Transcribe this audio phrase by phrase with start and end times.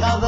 [0.00, 0.27] Cada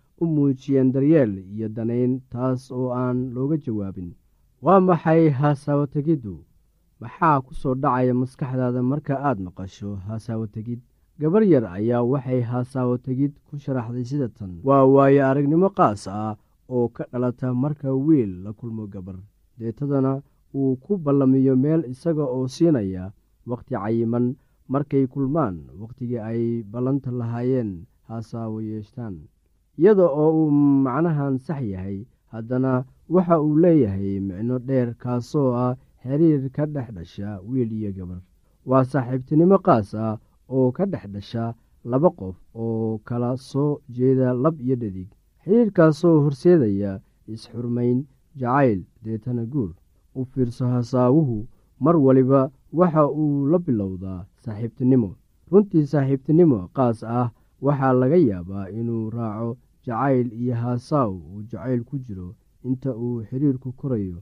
[0.21, 4.09] u muujiyeen daryeel iyo danayn taas oo aan looga jawaabin.
[4.63, 6.35] Waa maxay haasaawo tegiddu
[7.01, 10.79] maxaa ku soo dhacaya maskaxdaada marka aad maqasho haasaawo tegid
[11.19, 14.51] gabar yar ayaa waxay haasaawo tegid ku sharaxday sida tan.
[14.67, 16.37] Waa waayo aragnimo qaas ah
[16.75, 19.17] oo ka dhalata marka wiil la kulmo gabar.
[19.57, 20.13] Deetadana
[20.57, 23.05] uu ku ballamiyo meel isaga oo siinaya
[23.49, 24.25] wakhti cayiman
[24.71, 27.71] markay kulmaan wakhtigii ay ballanta lahaayeen
[28.07, 29.15] haasaawo yeeshtaan
[29.79, 30.51] iyada oo uu
[30.85, 31.97] macnahan sax yahay
[32.31, 38.21] haddana waxa uu leeyahay micno dheer kaasoo ah xiriir ka dhex dhasha wiil iyo gabar.
[38.69, 40.19] Waa saaxiibtinimo qaas ah
[40.49, 41.45] oo ka dhex dhasha
[41.91, 45.09] laba qof oo kala soo jeeda lab iyo dhadig.
[45.43, 46.91] Xiriirkaasoo horseedaya
[47.27, 48.05] is-xurmayn
[48.39, 49.71] jacayl deetana guur
[50.15, 51.47] u fiirso hasaawuhu
[51.79, 55.09] mar waliba waxa uu la bilowdaa saaxiibtinimo.
[55.51, 57.27] Runtii saaxiibtinimo qaas ah
[57.65, 62.35] waxaa laga yaabaa inuu raaco jacayl iyo haasaaw uu jacayl ku jiro
[62.67, 64.17] inta uu xiriirku korayo.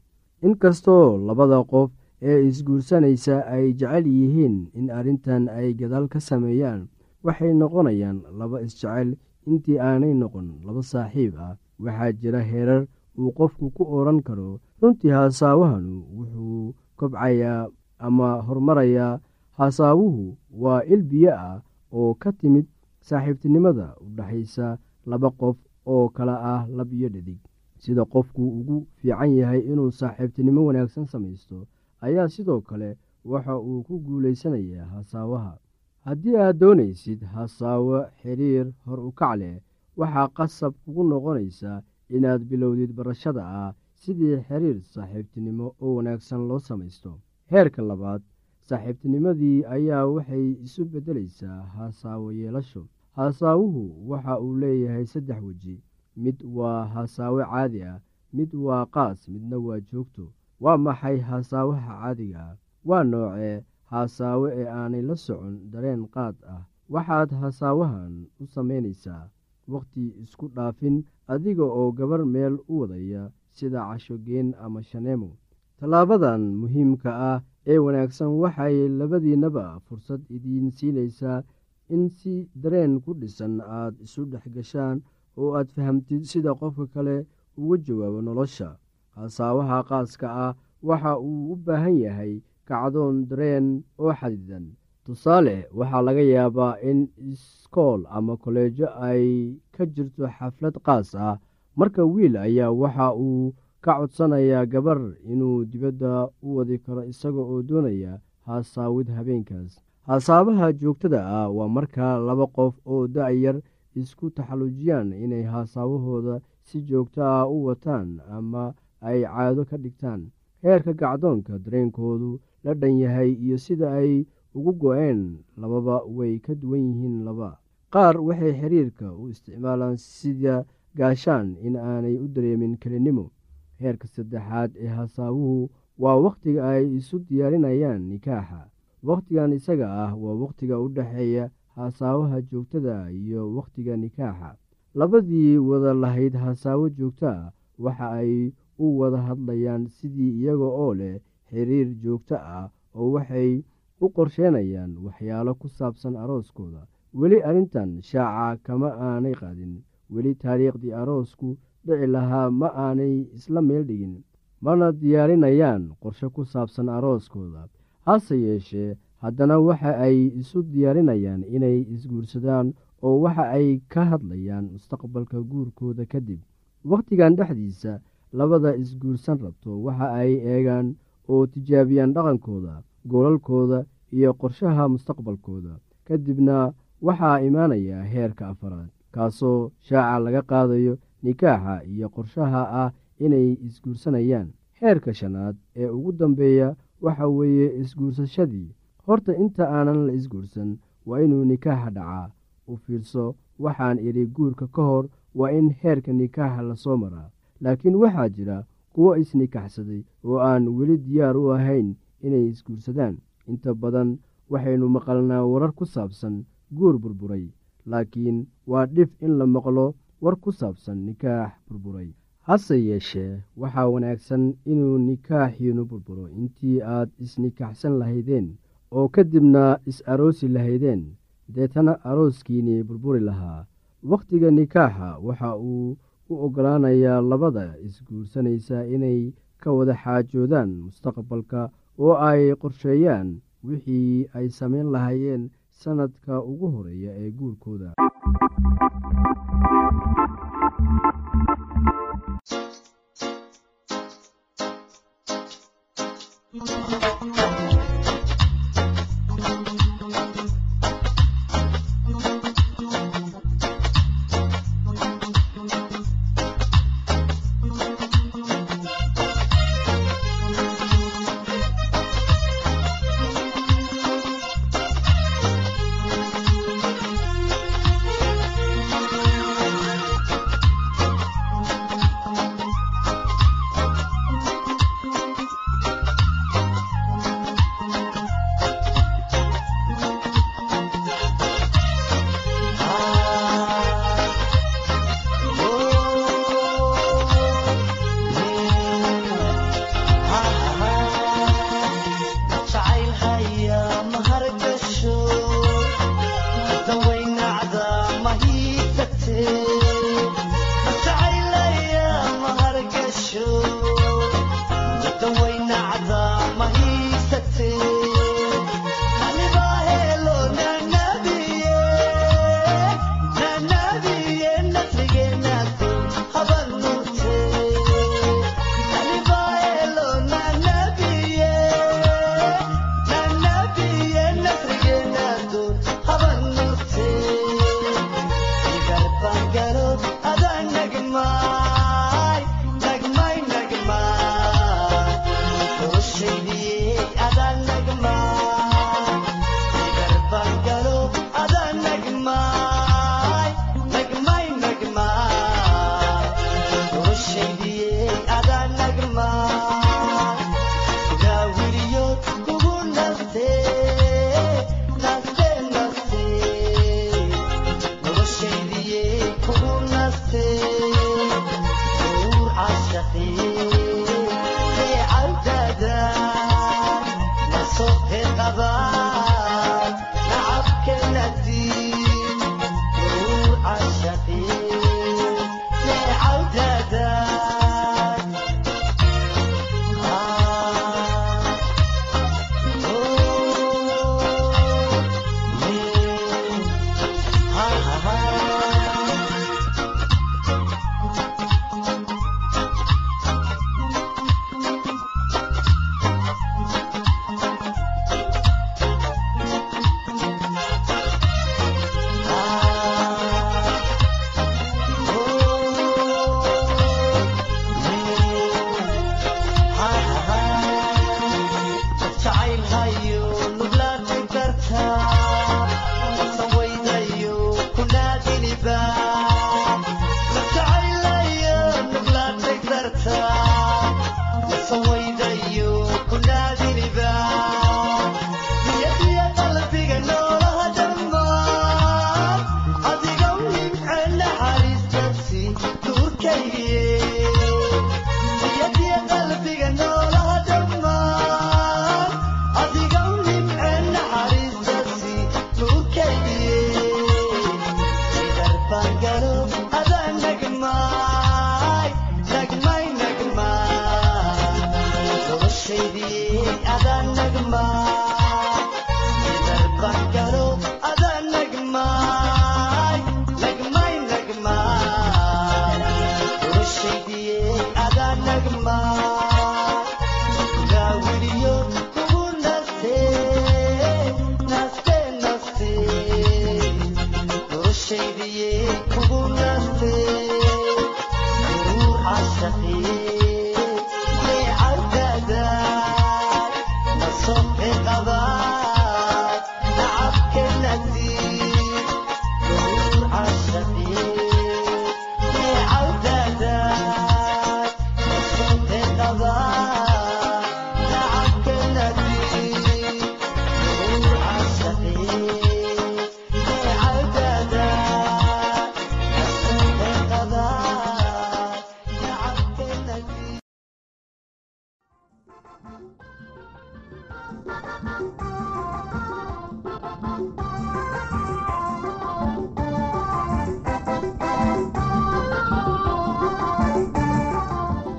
[0.46, 1.92] Inkastoo labada qof
[2.22, 6.88] ee isguursanaysa ay jecel yihiin in arrintan ay gadaal ka sameeyaan
[7.24, 9.10] waxay noqonayaan laba isjecel.
[9.50, 12.84] Intii aanay noqon laba saaxiib ah waxaa jira heerar
[13.20, 14.60] uu qofku ku odhan karo.
[14.82, 17.68] Runtii haasaawahanu wuxuu kobcayaa
[18.00, 19.20] ama horumarayaa
[19.58, 22.66] haasaawuhu waa il biyo ah oo ka timid
[23.08, 27.40] saaxiibtinimada u dhexaysa laba qof oo kale ah lab iyo dhadig.
[27.84, 31.68] Sida qofku ugu fiican yahay inuu saaxiibtinimo wanaagsan samaysto
[32.06, 32.90] ayaa sidoo kale
[33.32, 35.54] waxa uu ku guulaysanayaa hasaawaha.
[36.06, 39.58] Haddii aad doonaysid hasaawo xiriir hor u kac leh
[40.00, 41.82] waxaa qasab kugu noqonaysaa
[42.16, 43.72] inaad bilowdid barashada ah
[44.02, 47.12] sidii xiriir saaxiibtinimo oo wanaagsan loo samaysto.
[47.52, 48.22] Heerka labaad
[48.70, 52.84] saaxiibtinimadii ayaa waxay isu beddelaysaa hasaawo yeelasho
[53.18, 55.76] hasaawuhu waxa uu leeyahay saddex weji.
[56.24, 58.00] Mid waa hasaawo caadi ah
[58.34, 60.26] mid waa qaas midna waa joogto.
[60.60, 62.56] Waa maxay hasaawaha caadiga ah?
[62.86, 66.62] Waa noocee hasaawo ee aanay la socon dareen qaad ah.
[66.90, 69.30] Waxaad hasaawahan u samaynaysaa
[69.68, 75.30] wakhti isku dhaafin adiga oo gabar meel u wadaya sida cashogeen ama shaneemo
[75.80, 77.40] tallaabadan muhiimka ah
[77.72, 81.40] ee wanaagsan waxay labadiinnaba fursad idiin siinaysaa
[81.96, 84.98] in si dareen ku dhisan aad isu dhex gashaan
[85.40, 87.18] oo aad fahamtid sida qofka kale
[87.62, 88.70] uga jawaabo nolosha.
[89.16, 90.52] Hasaawaha qaaska ah
[90.90, 92.34] waxa uu u baahan yahay
[92.68, 93.66] kacdoon dareen
[94.02, 94.66] oo xadidan
[95.06, 97.00] tusaale waxaa laga yaabaa in
[97.32, 99.26] iskool ama koleejo ay
[99.76, 101.36] ka jirto xaflad qaas ah.
[101.80, 105.00] Marka wiil ayaa waxa uu ka codsanayaa gabar
[105.32, 109.80] inuu dibadda u wadi karo isaga oo doonaya haasaawid habeenkaas.
[110.08, 113.62] Hasaabaha joogtada ah waa marka laba qof oo da-yar
[113.96, 120.22] isku taxallujiyaan inay haasaawahooda si joogto ah u wataan ama ay caado ka dhigtaan.
[120.64, 125.22] Heerka gacdoonka dareenkoodu la dhan yahay iyo sida ay ugu go-een
[125.58, 127.60] lababa way ka duwan yihiin laba.
[127.94, 130.66] Qaar waxay xiriirka u isticmaalaan sida
[130.98, 133.32] gaashaan in aanay u dareemin kelinimo
[133.82, 135.70] heerka saddexaad ee hasaawuhu
[136.04, 138.62] waa wakhtiga ay isu diyaarinayaan nikaaxa.
[139.04, 144.56] Wakhtigan isaga ah waa wakhtiga u dhexeeya hasaawaha joogtada iyo wakhtiga nikaaxa.
[144.96, 151.20] Labadii wada lahayd hasaawo joogto ah waxa ay u wada hadlayaan sidii iyaga oo leh
[151.50, 153.64] xiriir joogto ah oo waxay
[154.02, 156.82] u qorsheenayaan waxyaalo ku saabsan arooskooda.
[157.14, 159.74] Weli arrintan shaaca kama aanay qaadin.
[160.14, 161.58] Weli taariikhdii aroosku
[161.90, 164.16] dhici lahaa ma aanay isla meel dhigin
[164.66, 167.62] mana diyaarinayaan qorshe ku saabsan arooskooda.
[168.08, 172.68] Hase yeeshee haddana waxa ay isu diyaarinayaan inay isguursadaan
[173.06, 176.40] oo waxa ay ka hadlayaan mustaqbalka guurkooda kadib
[176.92, 177.94] wakhtigan dhexdiisa
[178.38, 180.88] labada isguursan rabto waxa ay eegaan
[181.32, 182.74] oo tijaabiyaan dhaqankooda
[183.12, 183.80] goolalkooda
[184.18, 185.74] iyo qorshaha mustaqbalkooda.
[186.08, 186.58] Kadibna
[187.08, 194.50] waxaa imaanaya heerka afaraad kaasoo shaaca laga qaadayo nikaaxa iyo qorshaha ah inay isguursanayaan.
[194.80, 198.70] Heerka shanaad ee ugu dambeeya waxa weeye isguursashadii.
[199.06, 202.32] Horta inta aanan la isguursan waa inuu nikaaxa dhacaa.
[202.68, 207.30] U fiirso waxaan idhi guurka ka hor waa in heerka nikaaxa la soo maraa.
[207.62, 208.58] Laakiin waxaa jira
[208.94, 211.96] kuwo isnikaxsaday oo aan weli diyaar u ahayn
[212.26, 213.16] inay isguursadaan.
[213.48, 214.18] Inta badan
[214.50, 216.46] waxaynu maqalnaa warar ku saabsan
[216.78, 217.46] guur burburay.
[217.86, 222.10] Laakiin waa dhif in la maqlo war ku saabsan nikaax burburay.
[222.48, 226.26] Hase yeeshee waxaa wanaagsan inuu nikaaxiinu burburo.
[226.40, 228.48] Intii aad isnikaxsan lahaydeen
[228.92, 231.02] oo kadibna is-aroosi lahaydeen
[231.54, 233.66] deetana arooskiinii burburi lahaa.
[234.12, 235.98] Wakhtiga nikaaxa waxa uu
[236.30, 239.20] u oggolaanayaa labada isguursanaysa inay
[239.62, 241.62] ka wada xaajoodaan mustaqbalka
[242.04, 243.30] oo ay qorsheeyaan
[243.68, 245.44] wixii ay samayn lahaayeen
[245.82, 247.90] sanadka ugu horreeya ee guurkooda.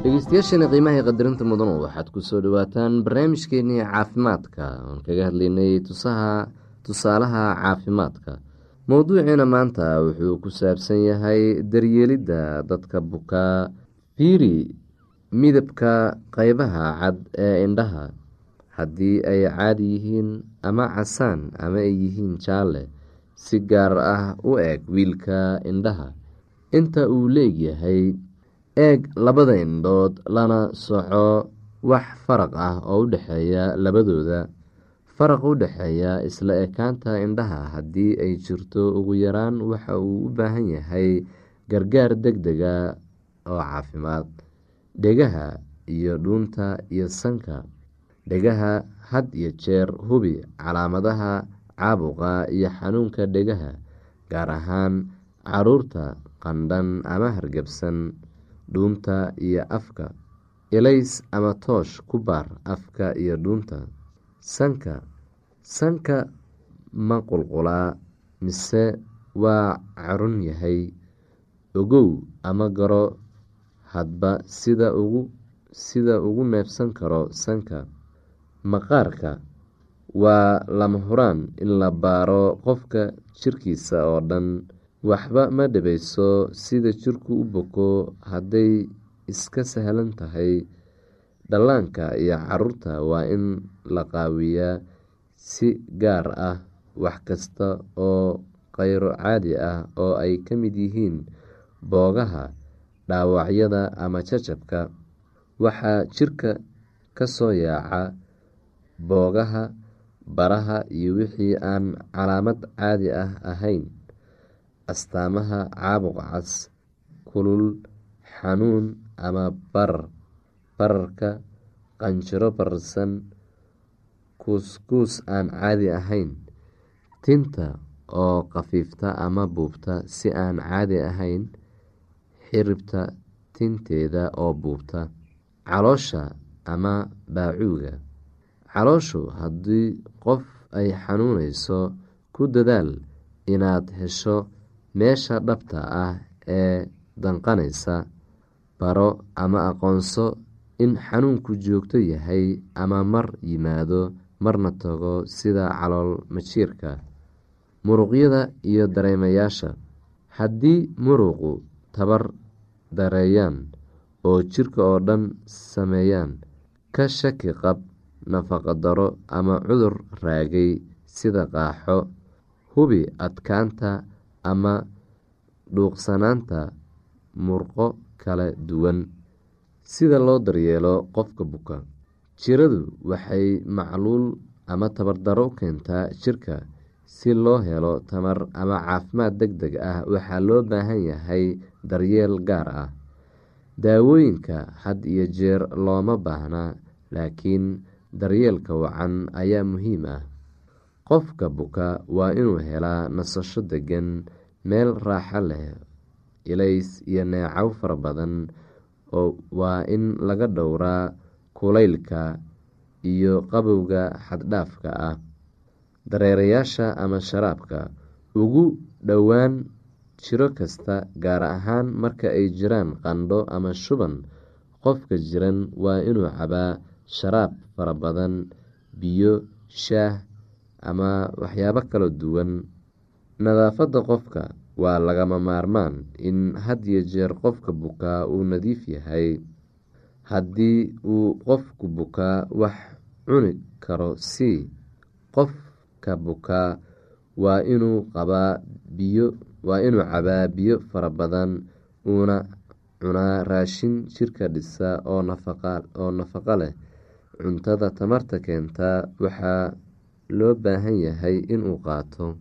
[0.03, 4.65] dhegeystayaasheena qiimaha qadarinta mudanu waxaad ku soo dhawaataan barnaamijkeenii caafimaadka.
[4.89, 6.49] Oon kaga hadlaynay tusaha
[6.87, 8.33] tusaalaha caafimaadka.
[8.89, 13.69] Mowduuciina maanta wuxuu ku saabsan yahay daryeelidda dadka bukaa
[14.17, 14.55] fiiri
[15.31, 18.11] midabka qeybaha cad ee indhaha
[18.77, 20.31] haddii ay caadi yihiin
[20.67, 22.91] ama casaan ama ay yihiin jaalle
[23.39, 26.13] si gaar ah u eeg wiilka indhaha.
[26.75, 28.15] Inta uu leegyahay
[28.77, 31.51] eeg labada indhood lana soco
[31.83, 34.41] wax faraq ah oo u dhexeeya labadooda.
[35.17, 40.67] Faraq u dhexeeya isla ekaanta indhaha haddii ay jirto ugu yaraan waxa uu u baahan
[40.75, 41.23] yahay
[41.71, 42.99] gargaar deg dega
[43.47, 44.27] oo caafimaad
[44.95, 47.65] dhegaha iyo dhuunta iyo sanka.
[48.29, 51.47] Dhegaha had iyo jeer hubi calaamadaha
[51.79, 53.75] caabuqa iyo xanuunka dhegaha
[54.31, 55.11] gaar ahaan
[55.45, 58.13] carruurta qandhan ama hargebsan
[58.71, 60.13] dhuunta iyo afka
[60.71, 63.89] ilays ama toosh ku baar afka iyo dhuunta
[64.39, 65.03] sanka
[65.63, 66.29] sanka
[66.93, 67.97] ma qulqulaa
[68.45, 68.95] mise
[69.35, 70.93] waa carun yahay
[71.75, 73.19] ogow ama garo
[73.93, 74.89] hadba sida
[76.23, 77.87] ugu neefsan karo sanka.
[78.65, 79.41] Maqaarka
[80.15, 83.03] waa lama huraan in la baaro qofka
[83.41, 84.47] jirkiisa oo dhan.
[85.03, 87.89] Waxba ma dhibayso sida jirku u boko
[88.31, 88.85] hadday
[89.33, 90.61] iska sahlan tahay.
[91.51, 93.45] Dhallaanka iyo carruurta waa in
[93.95, 94.79] la qaawiyaa
[95.35, 96.57] si gaar ah
[97.03, 98.45] wax kasta oo
[98.77, 101.25] kheyro caadi ah oo ay ka mid yihiin
[101.83, 102.53] boogaha
[103.11, 104.81] dhaawacyada ama jajabka
[105.65, 106.51] waxaa jirka
[107.17, 108.15] ka soo yaaca
[109.09, 109.63] boogaha
[110.37, 113.83] baraha iyo wixii aan calaamad caadi ah ahayn.
[114.93, 116.51] Astaamaha caabuq cas
[117.29, 117.67] kulul
[118.37, 118.87] xanuun
[119.27, 120.07] ama barar
[120.79, 121.31] bararka
[122.01, 123.11] qanjiro bararsan
[124.41, 126.31] kuuskuus aan caadi ahayn
[127.25, 127.67] tinta
[128.09, 131.43] oo khafiifta ama buubta si aan caadi ahayn
[132.51, 133.01] xiribta
[133.55, 135.01] tinteeda oo buubta
[135.69, 136.23] caloosha
[136.73, 136.95] ama
[137.35, 137.93] baacuuga.
[138.73, 139.89] Calooshu haddii
[140.25, 140.43] qof
[140.79, 141.79] ay xanuuneyso
[142.35, 142.91] ku dadaal
[143.53, 144.37] inaad hesho
[144.99, 146.15] meesha dhabta ah
[146.47, 146.87] ee
[147.23, 147.97] danqanaysa
[148.79, 149.09] baro
[149.43, 150.27] ama aqoonso
[150.83, 152.47] in xanuunku joogto yahay
[152.83, 154.01] ama mar yimaado
[154.45, 156.91] marna tago sida calool majiirka
[157.85, 159.71] muruqyada iyo dareemayaasha.
[160.37, 161.53] Haddii muruqu
[161.93, 162.23] tabar
[162.97, 163.57] dareeyaan
[164.29, 166.31] oo jirka oo dhan sameeyaan.
[166.95, 167.79] Ka shaki qab
[168.33, 170.71] nafaqa daro ama cudur raagay
[171.07, 171.99] sida qaaxo
[172.75, 173.91] hubi adkaanta
[174.51, 174.75] ama
[175.75, 176.61] dhuuqsanaanta
[177.47, 177.87] murqo
[178.23, 178.99] kala duwan.
[179.93, 181.77] Sida loo daryeelo qofka buka.
[182.41, 184.25] Jiradu waxay macluul
[184.73, 186.55] ama tabardaro u keentaa jirka
[187.17, 191.45] si loo helo tamar ama caafimaad deg deg ah waxaa loo baahan yahay
[191.91, 192.91] daryeel gaar ah.
[193.81, 196.77] Daawooyinka had iyo jeer looma baahna
[197.15, 197.81] laakiin
[198.13, 200.23] daryeelka wacan ayaa muhiim ah.
[201.09, 204.29] Qofka buka waa inuu helaa nasasho degan
[204.69, 205.75] meel raaxo leh
[206.45, 208.53] ilays iyo neecow fara badan
[209.17, 211.11] oo waa in laga dhowraa
[211.57, 212.39] kulaylka
[213.03, 215.17] iyo qabowga xaddhaafka ah
[216.07, 217.91] dareerayaasha ama sharaabka.
[218.35, 219.67] Ugu dhowaan
[220.21, 224.25] jiro kasta gaar ahaan marka ay jiraan qandho ama shuban
[224.85, 228.49] qofka jiran waa inuu cabaa sharaab fara badan
[228.95, 230.23] biyo shaah
[230.85, 232.65] ama waxyaabo kala duwan.
[233.41, 234.43] Nadaafadda qofka
[234.77, 239.41] waa lagama maarmaan in had iyo jeer qofka bukaa uu nadiif yahay.
[240.31, 242.77] Haddii uu qofku bukaa wax
[243.27, 244.69] cuni karo si
[246.01, 246.79] qofka bukaa
[247.37, 251.63] waa inuu cabaa biyo fara badan
[252.07, 252.45] uuna
[253.01, 255.23] cunaa raashin jirka dhisa oo
[256.01, 256.73] oo nafaqo leh.
[257.41, 259.73] Cuntada tamarta keenta waxaa
[260.29, 262.37] loo baahan yahay inuu qaato.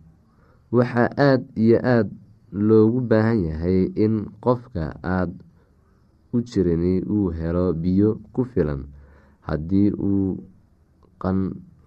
[0.72, 2.10] Waxaa aada iyo aada
[2.52, 5.34] loogu baahan yahay in qofka aada
[6.32, 8.84] u jirini uu helo biyo ku filan.
[9.40, 10.36] Haddii uu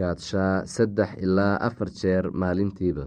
[0.00, 3.06] kaadshaa saddex ilaa afar jeer maalintiiba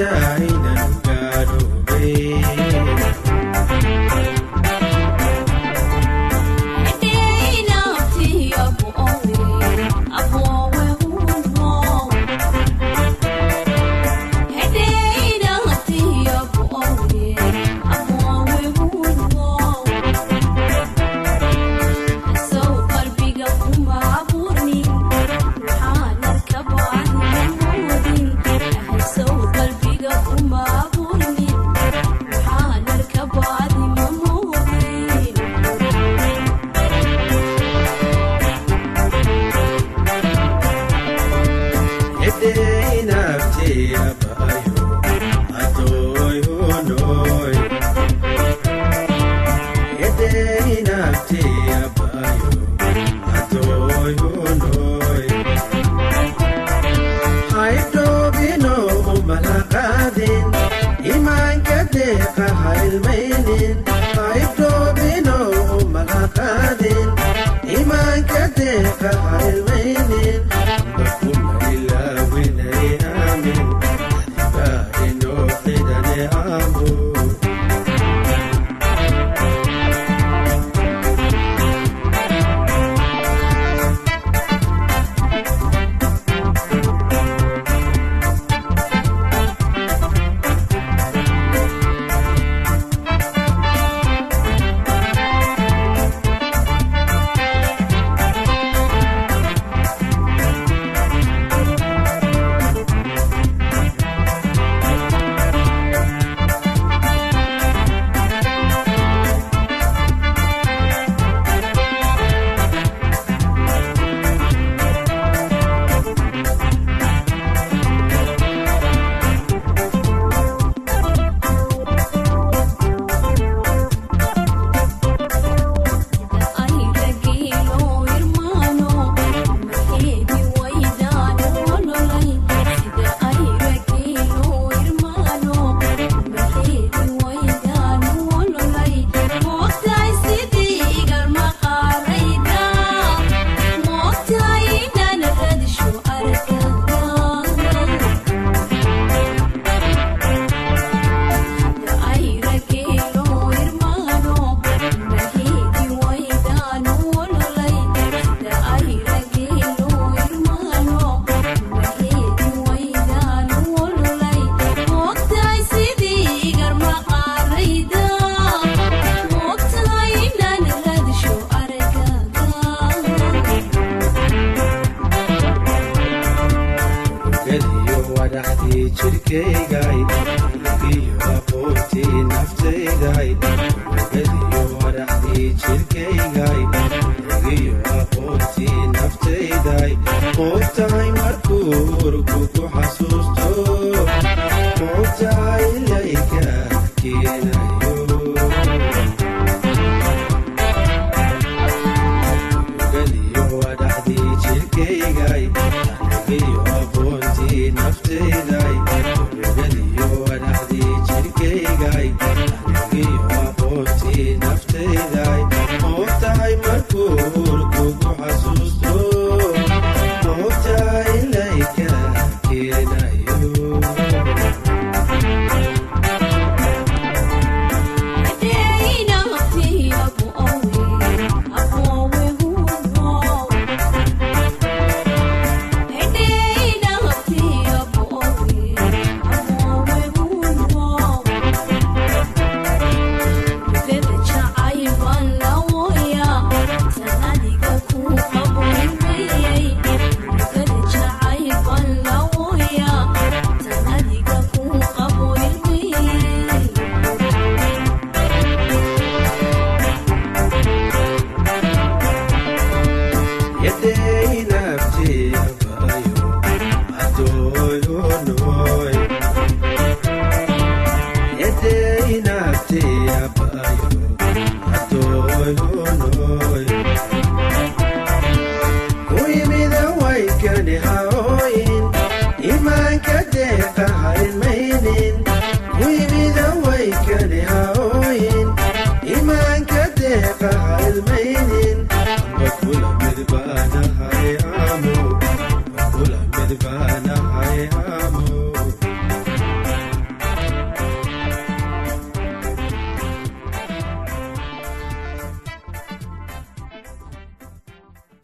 [0.00, 0.79] time.